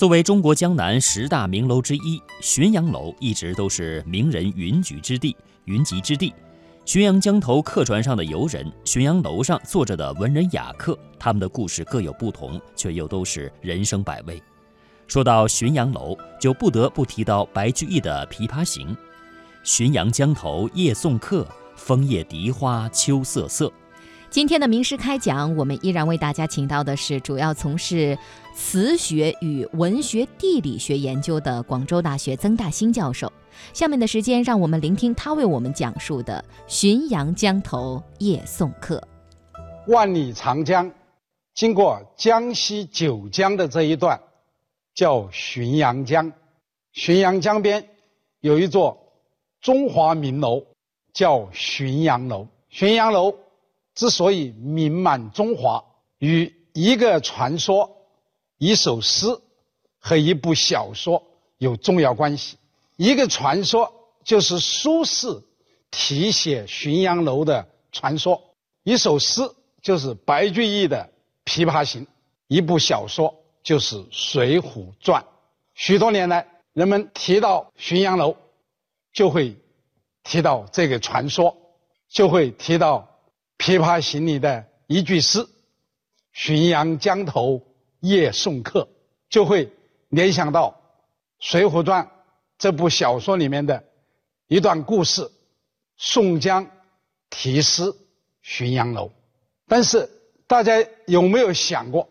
[0.00, 6.32] 作为中国江南十大名楼之一，浔阳楼一直都是名人云集之地、云集之地。
[6.86, 14.42] 浔阳江头客船上的游人，浔阳楼上坐着的文人雅客，他们的故事各有不同，却又都是人生百味。
[15.06, 18.96] 说到浔阳楼，就不得不提到白居易的《琵琶行》
[19.62, 21.46] ：“浔阳江头夜送客，
[21.76, 23.70] 枫叶荻花秋瑟瑟。”
[24.30, 28.16] 今天的名师开讲，我们依然为大家请到的是主要从事
[28.54, 33.30] 词学与文学地理学研究的广州大学曾大兴教授。
[33.72, 39.02] 下面的时间，让我们聆听他为我们讲述的《浔阳江头夜送客》。
[39.92, 40.88] 万里长江
[41.52, 44.20] 经过江西九江的这一段
[44.94, 46.32] 叫浔阳江，
[46.94, 47.84] 浔阳江边
[48.42, 48.96] 有一座
[49.60, 50.64] 中华名楼
[51.12, 53.34] 叫浔阳楼，浔阳楼。
[53.94, 55.84] 之所以名满中华，
[56.18, 58.06] 与一个传说、
[58.56, 59.26] 一首诗
[59.98, 61.22] 和一部小说
[61.58, 62.56] 有重要关系。
[62.96, 63.92] 一个传说
[64.24, 65.42] 就是苏轼
[65.90, 69.42] 题写浔阳楼的传说，一首诗
[69.82, 71.10] 就是白居易的
[71.50, 72.06] 《琵琶行》，
[72.46, 75.22] 一部小说就是《水浒传》。
[75.74, 78.36] 许多年来，人们提到浔阳楼，
[79.12, 79.56] 就会
[80.22, 81.56] 提到这个传说，
[82.08, 82.98] 就会提到。
[83.60, 85.46] 《琵琶行》里的一句诗
[86.34, 87.60] ：“浔阳江头
[88.00, 88.88] 夜送客”，
[89.28, 89.70] 就会
[90.08, 90.70] 联想到
[91.46, 92.04] 《水浒传》
[92.56, 93.84] 这部小说里面的
[94.46, 95.30] 一段故事：
[95.98, 96.70] 宋江
[97.28, 97.94] 题诗
[98.42, 99.12] 浔阳楼。
[99.68, 100.08] 但是，
[100.46, 102.08] 大家有没有想过，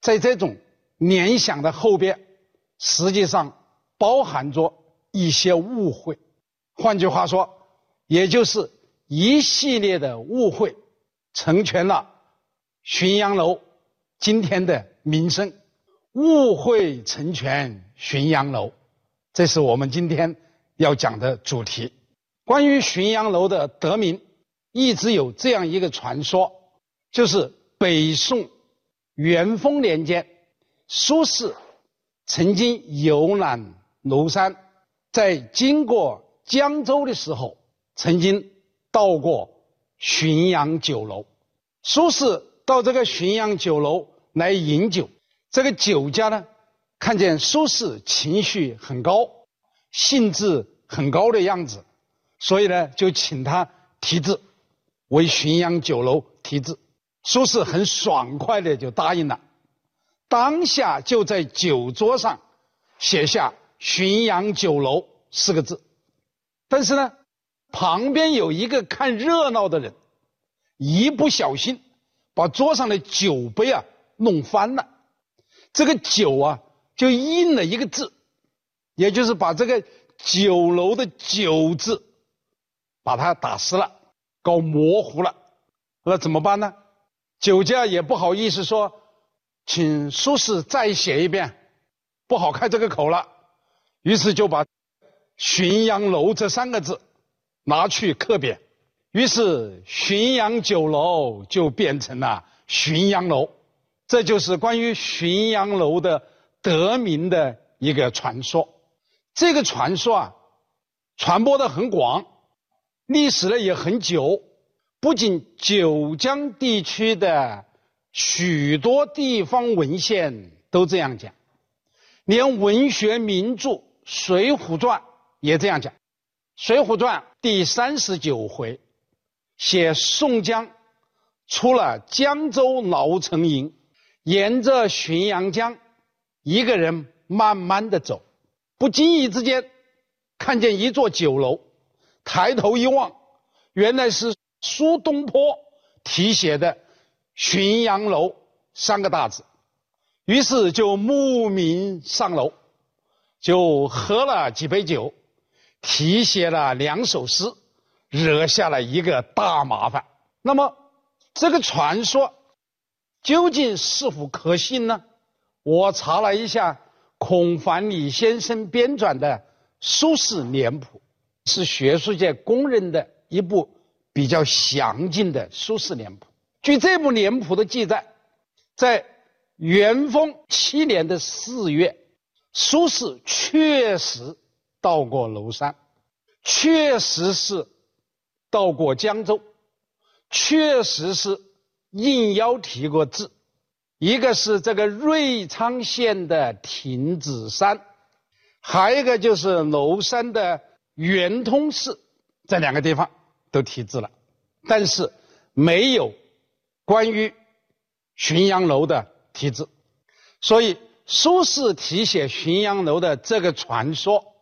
[0.00, 0.56] 在这种
[0.98, 2.20] 联想的后边，
[2.80, 3.56] 实际上
[3.96, 4.74] 包含着
[5.12, 6.18] 一些误会？
[6.74, 7.48] 换句话说，
[8.08, 8.72] 也就是。
[9.16, 10.74] 一系列的误会，
[11.32, 12.10] 成全了
[12.84, 13.60] 浔阳楼
[14.18, 15.52] 今天的名声。
[16.14, 18.72] 误会成全浔阳楼，
[19.32, 20.34] 这是我们今天
[20.74, 21.92] 要讲的主题。
[22.44, 24.20] 关于浔阳楼的得名，
[24.72, 26.50] 一直有这样一个传说，
[27.12, 28.48] 就是北宋
[29.14, 30.26] 元丰年间，
[30.88, 31.54] 苏轼
[32.26, 34.56] 曾经游览庐山，
[35.12, 37.56] 在经过江州的时候，
[37.94, 38.50] 曾经。
[38.94, 39.50] 到过
[39.98, 41.26] 浔阳酒楼，
[41.82, 45.10] 苏轼到这个浔阳酒楼来饮酒。
[45.50, 46.46] 这个酒家呢，
[47.00, 49.28] 看见苏轼情绪很高，
[49.90, 51.84] 兴致很高的样子，
[52.38, 53.68] 所以呢，就请他
[54.00, 54.40] 题字，
[55.08, 56.78] 为浔阳酒楼题字。
[57.24, 59.40] 苏轼很爽快的就答应了，
[60.28, 62.40] 当下就在酒桌上
[63.00, 65.82] 写下“浔阳酒楼”四个字。
[66.68, 67.10] 但是呢。
[67.74, 69.94] 旁边有一个看热闹的人，
[70.76, 71.82] 一不小心
[72.32, 73.82] 把桌上的酒杯啊
[74.16, 74.88] 弄翻了，
[75.72, 76.60] 这个酒啊
[76.94, 78.12] 就印了一个字，
[78.94, 79.82] 也就是把这个
[80.16, 82.04] 酒楼的酒字
[83.02, 83.96] 把它打湿了，
[84.40, 85.34] 搞模糊了。
[86.04, 86.74] 那怎么办呢？
[87.40, 89.02] 酒家也不好意思说，
[89.66, 91.58] 请苏轼再写一遍，
[92.28, 93.26] 不好开这个口了，
[94.02, 94.64] 于是就把
[95.36, 97.00] “浔阳楼”这三个字。
[97.64, 98.58] 拿去刻匾，
[99.10, 103.50] 于是浔阳酒楼就变成了浔阳楼，
[104.06, 106.22] 这就是关于浔阳楼的
[106.62, 108.68] 得名的一个传说。
[109.34, 110.34] 这个传说啊，
[111.16, 112.26] 传播的很广，
[113.06, 114.42] 历史呢也很久。
[115.00, 117.66] 不仅九江地区的
[118.12, 121.34] 许多地方文献都这样讲，
[122.24, 123.70] 连文学名著
[124.04, 125.00] 《水浒传》
[125.40, 125.92] 也这样讲。
[126.56, 128.78] 《水浒传》第三十九回，
[129.56, 130.70] 写宋江
[131.48, 133.74] 出了江州牢城营，
[134.22, 135.76] 沿着浔阳江，
[136.42, 138.22] 一个人慢慢的走，
[138.78, 139.68] 不经意之间，
[140.38, 141.58] 看见一座酒楼，
[142.22, 143.16] 抬头一望，
[143.72, 145.58] 原来是苏东坡
[146.04, 146.78] 题写的
[147.36, 148.36] “浔阳楼”
[148.74, 149.44] 三个大字，
[150.24, 152.52] 于是就慕名上楼，
[153.40, 155.12] 就喝了几杯酒。
[155.86, 157.44] 题写了两首诗，
[158.08, 160.04] 惹下了一个大麻烦。
[160.40, 160.74] 那么，
[161.34, 162.32] 这个传说
[163.22, 165.04] 究竟是否可信呢？
[165.62, 166.80] 我查了一下
[167.18, 169.36] 孔繁礼先生编撰的
[169.80, 171.02] 《苏轼年谱》，
[171.50, 173.68] 是学术界公认的一部
[174.12, 176.26] 比较详尽的苏轼年谱。
[176.62, 178.06] 据这部年谱的记载，
[178.74, 179.04] 在
[179.56, 181.96] 元丰七年的四月，
[182.54, 184.36] 苏轼确实。
[184.84, 185.76] 到过庐山，
[186.42, 187.66] 确实是
[188.50, 189.40] 到过江州，
[190.28, 191.40] 确实是
[191.90, 193.32] 应邀题过字，
[193.96, 197.80] 一个是这个瑞昌县的亭子山，
[198.60, 200.60] 还有一个就是娄山的
[200.96, 201.98] 圆通寺，
[202.46, 203.08] 这两个地方
[203.50, 204.10] 都题字了，
[204.68, 205.10] 但是
[205.54, 206.12] 没有
[206.84, 207.32] 关于
[208.18, 209.66] 浔阳楼的题字，
[210.42, 210.76] 所以
[211.06, 214.33] 苏轼题写浔阳楼的这个传说，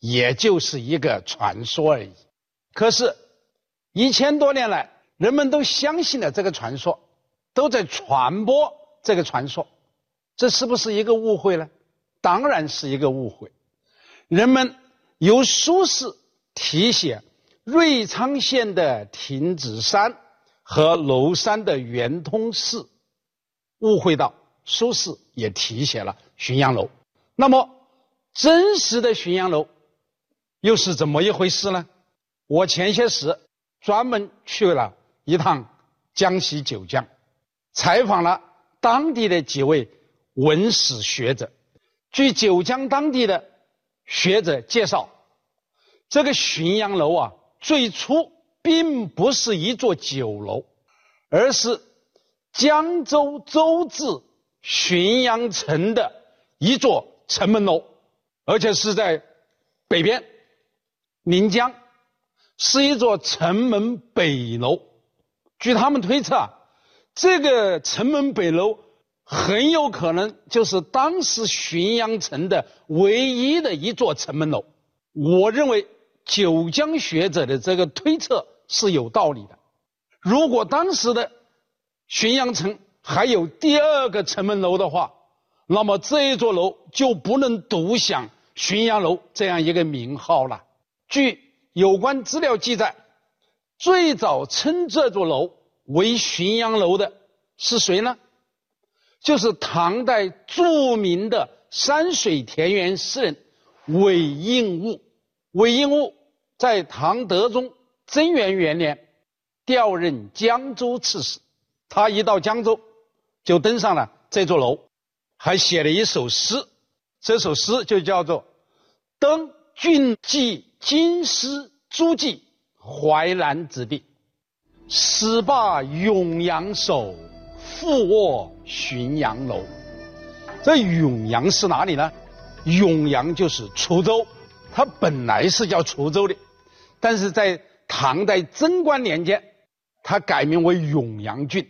[0.00, 2.12] 也就是一个传说而已。
[2.74, 3.14] 可是，
[3.92, 6.98] 一千多年来，人们都相信了这个传说，
[7.54, 8.72] 都在传播。
[9.02, 9.66] 这个传说，
[10.36, 11.70] 这是不是一个误会呢？
[12.20, 13.50] 当然是一个误会。
[14.28, 14.76] 人们
[15.16, 16.14] 由苏轼
[16.54, 17.22] 题写
[17.64, 20.18] 瑞昌县的亭子山
[20.62, 22.90] 和娄山的圆通寺，
[23.78, 24.34] 误会到
[24.66, 26.90] 苏轼也题写了浔阳楼。
[27.34, 27.70] 那么，
[28.34, 29.66] 真实的浔阳楼
[30.60, 31.86] 又是怎么一回事呢？
[32.46, 33.38] 我前些时
[33.80, 35.68] 专门去了一趟
[36.14, 37.06] 江西九江，
[37.72, 38.42] 采访了。
[38.80, 39.90] 当地的几位
[40.32, 41.52] 文史学者，
[42.10, 43.44] 据九江当地的
[44.06, 45.10] 学者介绍，
[46.08, 48.32] 这个浔阳楼啊，最初
[48.62, 50.64] 并不是一座酒楼，
[51.28, 51.80] 而是
[52.52, 54.04] 江州州治
[54.64, 56.10] 浔阳城的
[56.56, 57.84] 一座城门楼，
[58.46, 59.22] 而且是在
[59.88, 60.24] 北边
[61.22, 61.74] 临江，
[62.56, 64.80] 是一座城门北楼。
[65.58, 66.56] 据他们推测啊。
[67.12, 68.78] 这个城门北楼
[69.24, 74.64] 很有可能就是当时浔阳城的唯一的一座城门楼。
[75.12, 75.88] 我认为
[76.24, 79.58] 九江学者的这个推测是有道理的。
[80.20, 81.32] 如果当时的
[82.08, 85.12] 浔阳城还有第二个城门楼的话，
[85.66, 90.62] 那么这一座楼就不能独享浔阳楼这样一个名号了。
[91.10, 92.94] 据有关资料记载，
[93.78, 95.52] 最早称这座楼。
[95.84, 97.12] 为浔阳楼的
[97.56, 98.16] 是谁呢？
[99.20, 103.36] 就是唐代著名的山水田园诗人
[103.86, 105.02] 韦应物。
[105.50, 106.14] 韦应物
[106.56, 107.72] 在唐德宗
[108.06, 109.08] 贞元元年
[109.66, 111.40] 调任江州刺史，
[111.88, 112.80] 他一到江州
[113.42, 114.78] 就登上了这座楼，
[115.36, 116.54] 还写了一首诗。
[117.20, 118.42] 这首诗就叫做
[119.18, 122.42] 《登郡记京师诸暨
[122.78, 123.98] 淮南子弟》。
[124.88, 127.14] 始罢永阳守，
[127.58, 129.60] 复卧浔阳楼。
[130.64, 132.10] 这永阳是哪里呢？
[132.64, 134.26] 永阳就是滁州，
[134.72, 136.34] 它本来是叫滁州的，
[136.98, 139.44] 但是在唐代贞观年间，
[140.02, 141.68] 它改名为永阳郡，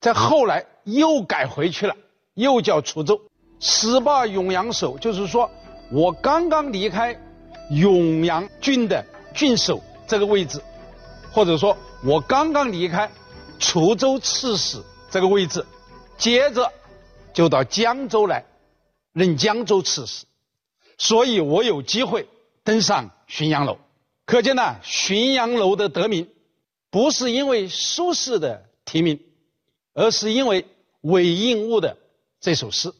[0.00, 1.94] 在后来又改回去了，
[2.34, 3.20] 又叫滁州。
[3.60, 5.50] 始罢永阳守，就是说
[5.92, 7.16] 我刚刚离开
[7.70, 10.60] 永阳郡的郡守这个位置，
[11.32, 11.76] 或者说。
[12.02, 13.12] 我刚刚离开
[13.58, 15.66] 滁州刺史这个位置，
[16.16, 16.72] 接着
[17.34, 18.46] 就到江州来
[19.12, 20.24] 任江州刺史，
[20.96, 22.26] 所以我有机会
[22.64, 23.76] 登上浔阳楼。
[24.24, 26.30] 可见呢，浔阳楼的得名
[26.88, 29.20] 不是因为苏轼的题名，
[29.92, 30.64] 而是因为
[31.02, 31.98] 韦应物的
[32.40, 32.94] 这首诗。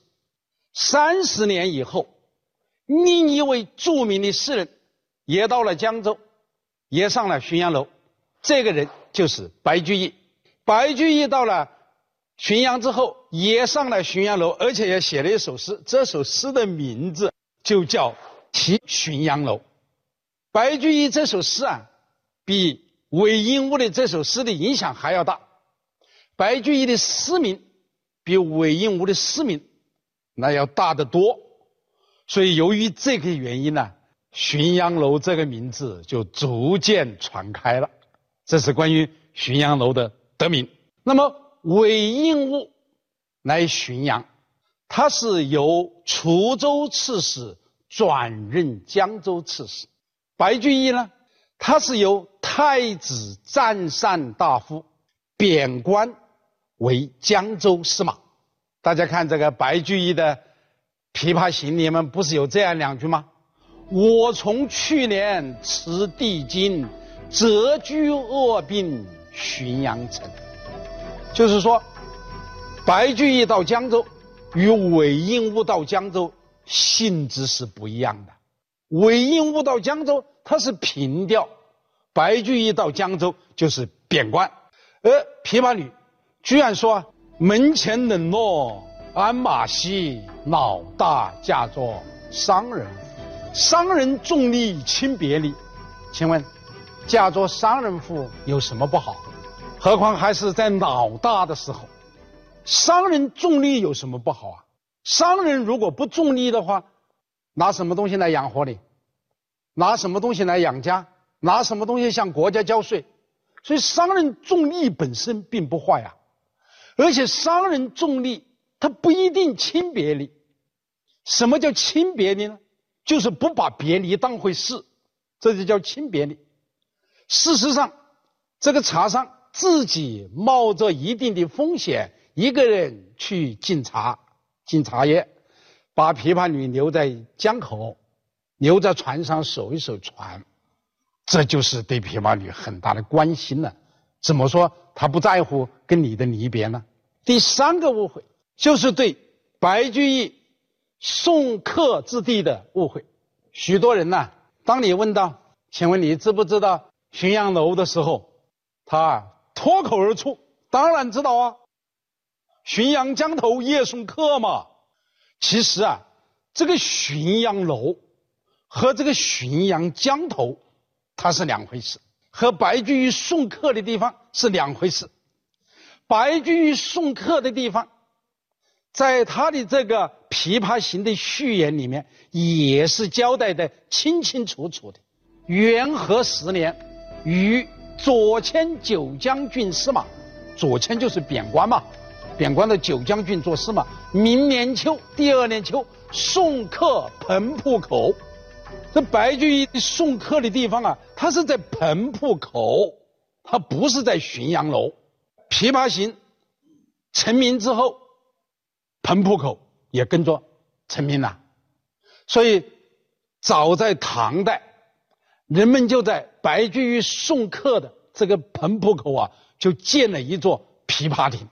[0.75, 2.07] 三十年以后，
[2.91, 4.69] 另一位著名的诗人
[5.25, 6.19] 也到了江州，
[6.89, 7.87] 也上了浔阳楼。
[8.43, 10.13] 这个人就是白居易。
[10.65, 11.71] 白居易到了
[12.37, 15.81] 浔阳之后，也上了浔阳楼，而且也写了一首诗。
[15.87, 17.33] 这首诗的名字
[17.63, 18.11] 就叫
[18.51, 19.59] 《题浔阳楼》。
[20.51, 21.83] 白居易这首诗啊，
[22.45, 25.39] 比韦应物的这首诗的影响还要大。
[26.35, 27.63] 白居易的诗名
[28.25, 29.63] 比韦应物的诗名
[30.35, 31.39] 那要大得多。
[32.31, 33.91] 所以，由于这个原因呢，
[34.33, 37.91] 浔阳楼这个名字就逐渐传开了。
[38.47, 40.69] 这是关于浔阳楼的得名。
[41.03, 42.71] 那么韦应物
[43.43, 44.27] 来浔阳，
[44.87, 47.59] 他是由滁州刺史
[47.89, 49.89] 转任江州刺史。
[50.37, 51.11] 白居易呢，
[51.59, 54.85] 他是由太子占善大夫
[55.37, 56.15] 贬官
[56.77, 58.19] 为江州司马。
[58.83, 60.37] 大家看这个白居易的
[61.13, 63.27] 《琵琶行》里面不是有这样两句吗？
[63.91, 66.89] 我从去年辞帝京。
[67.33, 70.29] 谪居卧病浔阳城，
[71.33, 71.81] 就是说，
[72.85, 74.05] 白居易到江州，
[74.53, 76.33] 与韦应物到江州
[76.67, 78.33] 性质是不一样的。
[78.89, 81.49] 韦应物到江州他是平调，
[82.13, 84.51] 白居易到江州就是贬官。
[85.03, 85.11] 而
[85.45, 85.85] 《琵琶女》
[86.43, 92.01] 居然说：“门前冷落鞍马稀，老大嫁作
[92.31, 92.93] 商人妇。
[93.53, 95.53] 商人重利轻别离。”
[96.13, 96.45] 请问？
[97.07, 99.17] 嫁作商人妇有什么不好？
[99.81, 101.89] 何况还是在老大的时候，
[102.65, 104.65] 商人重利有什么不好啊？
[105.03, 106.85] 商人如果不重利的话，
[107.53, 108.79] 拿什么东西来养活你？
[109.75, 111.09] 拿什么东西来养家？
[111.41, 113.05] 拿什么东西向国家交税？
[113.65, 116.15] 所以商人重利本身并不坏啊，
[116.97, 118.47] 而且商人重利
[118.81, 120.33] 他不一定亲别离。
[121.25, 122.59] 什么叫亲别离呢？
[123.05, 124.85] 就是不把别离当回事，
[125.39, 126.39] 这就叫亲别离。
[127.29, 127.93] 事实上，
[128.59, 134.19] 这个茶商自己冒着一定的风险，一个人去进茶、
[134.65, 135.29] 进茶叶，
[135.95, 137.97] 把琵琶女留在江口，
[138.59, 140.45] 留在船上守一守船。
[141.27, 143.77] 这就是对琵琶女很大的关心了。
[144.21, 146.85] 怎么说他不在乎跟你的离别呢？
[147.25, 148.25] 第三个误会
[148.61, 149.17] 就是对
[149.59, 150.35] 白居易
[150.99, 153.07] 送客之地的误会。
[153.53, 154.31] 许多人呢，
[154.67, 155.41] 当你问到
[155.73, 158.31] “请问你知不知道浔阳楼”的时候，
[158.85, 160.39] 他脱口而出
[160.69, 161.57] ：“当然知道啊，
[162.67, 164.67] 浔阳江头夜送客嘛。”
[165.41, 166.03] 其实啊，
[166.53, 167.97] 这个浔阳楼
[168.69, 170.61] 和这个浔阳江头。
[171.17, 171.99] 它是两回事，
[172.31, 175.11] 和白居易送客的地方是两回事。
[176.07, 177.89] 白居易送客的地方，
[179.01, 179.97] 在他的这个
[180.29, 185.01] 《琵琶行》的序言里面也是交代的清清楚楚的。
[185.47, 186.77] 元和十年，
[187.25, 187.67] 与
[187.97, 190.05] 左迁九江郡司马，
[190.55, 191.83] 左迁就是贬官嘛，
[192.37, 193.87] 贬官到九江郡做司马。
[194.13, 198.13] 明年秋，第二年秋，送客彭浦口。
[198.93, 202.93] 这白居易送客的地方啊，他是在彭浦口，
[203.45, 204.89] 他不是在浔阳楼。
[205.49, 206.13] 《琵琶行》
[207.15, 207.97] 成名之后，
[209.03, 209.59] 彭浦口
[209.91, 210.43] 也跟着
[210.89, 211.41] 成名了。
[212.27, 212.65] 所以，
[213.41, 214.63] 早在唐代，
[215.47, 221.49] 人们就在白居易送客的这个彭浦口啊，就建了一座琵琶亭。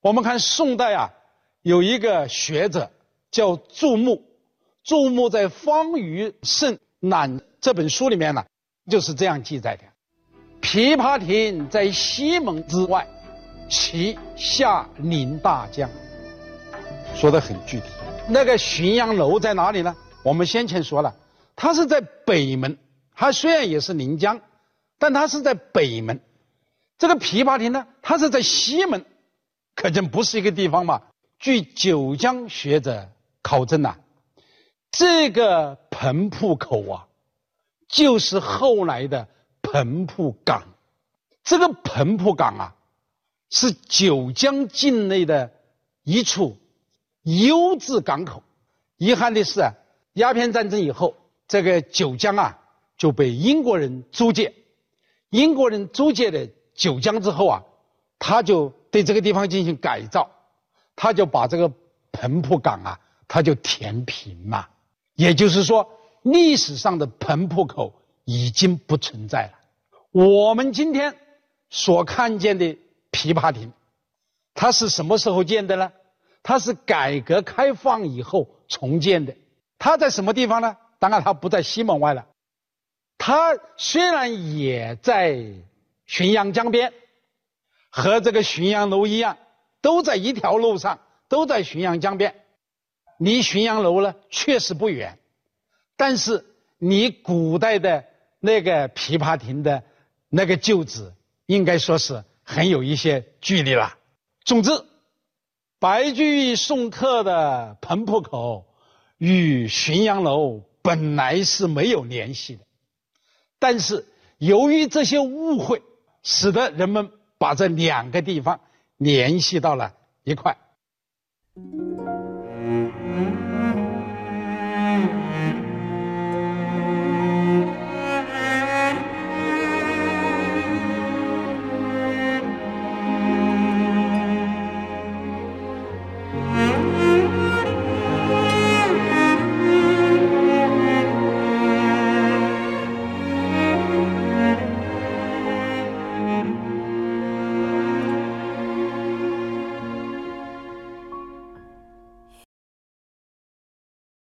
[0.00, 1.10] 我们看宋代啊，
[1.62, 2.90] 有一个学者
[3.30, 4.24] 叫注目。
[4.84, 8.44] 注目在《方舆胜览》这本书里面呢，
[8.90, 9.84] 就是这样记载的：
[10.60, 13.06] 琵琶亭在西门之外，
[13.68, 15.88] 其下临大江。
[17.14, 17.86] 说的很具体。
[18.28, 19.96] 那个浔阳楼在哪里呢？
[20.22, 21.16] 我们先前说了，
[21.56, 22.78] 它是在北门。
[23.14, 24.40] 它虽然也是临江，
[24.98, 26.20] 但它是在北门。
[26.98, 29.04] 这个琵琶亭呢，它是在西门，
[29.74, 31.02] 可见不是一个地方嘛。
[31.38, 33.08] 据九江学者
[33.42, 33.96] 考证呐。
[34.90, 37.06] 这个彭浦口啊，
[37.88, 39.26] 就是后来的
[39.62, 40.64] 彭浦港。
[41.42, 42.74] 这个彭浦港啊，
[43.50, 45.50] 是九江境内的
[46.04, 46.56] 一处
[47.22, 48.42] 优质港口。
[48.96, 49.74] 遗憾的是啊，
[50.12, 51.16] 鸦片战争以后，
[51.48, 52.58] 这个九江啊
[52.96, 54.54] 就被英国人租借。
[55.30, 57.62] 英国人租借了九江之后啊，
[58.18, 60.30] 他就对这个地方进行改造，
[60.94, 61.72] 他就把这个
[62.12, 64.68] 彭浦港啊，他就填平了。
[65.14, 65.90] 也就是说，
[66.22, 67.92] 历史上的彭浦口
[68.24, 69.58] 已经不存在了。
[70.10, 71.16] 我们今天
[71.70, 72.66] 所看见的
[73.10, 73.72] 琵琶亭，
[74.54, 75.92] 它是什么时候建的呢？
[76.42, 79.34] 它是改革开放以后重建的。
[79.78, 80.76] 它在什么地方呢？
[80.98, 82.26] 当然，它不在西门外了。
[83.18, 85.34] 它虽然也在
[86.08, 86.92] 浔阳江边，
[87.90, 89.38] 和这个浔阳楼一样，
[89.80, 92.34] 都在一条路上，都在浔阳江边。
[93.18, 95.18] 离浔阳楼呢，确实不远，
[95.96, 96.44] 但是
[96.78, 98.04] 离古代的
[98.40, 99.84] 那个琵琶亭的
[100.28, 101.12] 那个旧址，
[101.46, 103.96] 应该说是很有一些距离了。
[104.44, 104.70] 总之，
[105.82, 108.66] 白居易送客的彭浦口
[109.18, 112.62] 与浔阳楼本来是没有联系的，
[113.58, 114.06] 但是
[114.38, 115.82] 由于这些误会，
[116.22, 118.60] 使得人们把这两个地方
[118.96, 120.56] 联系到了一块。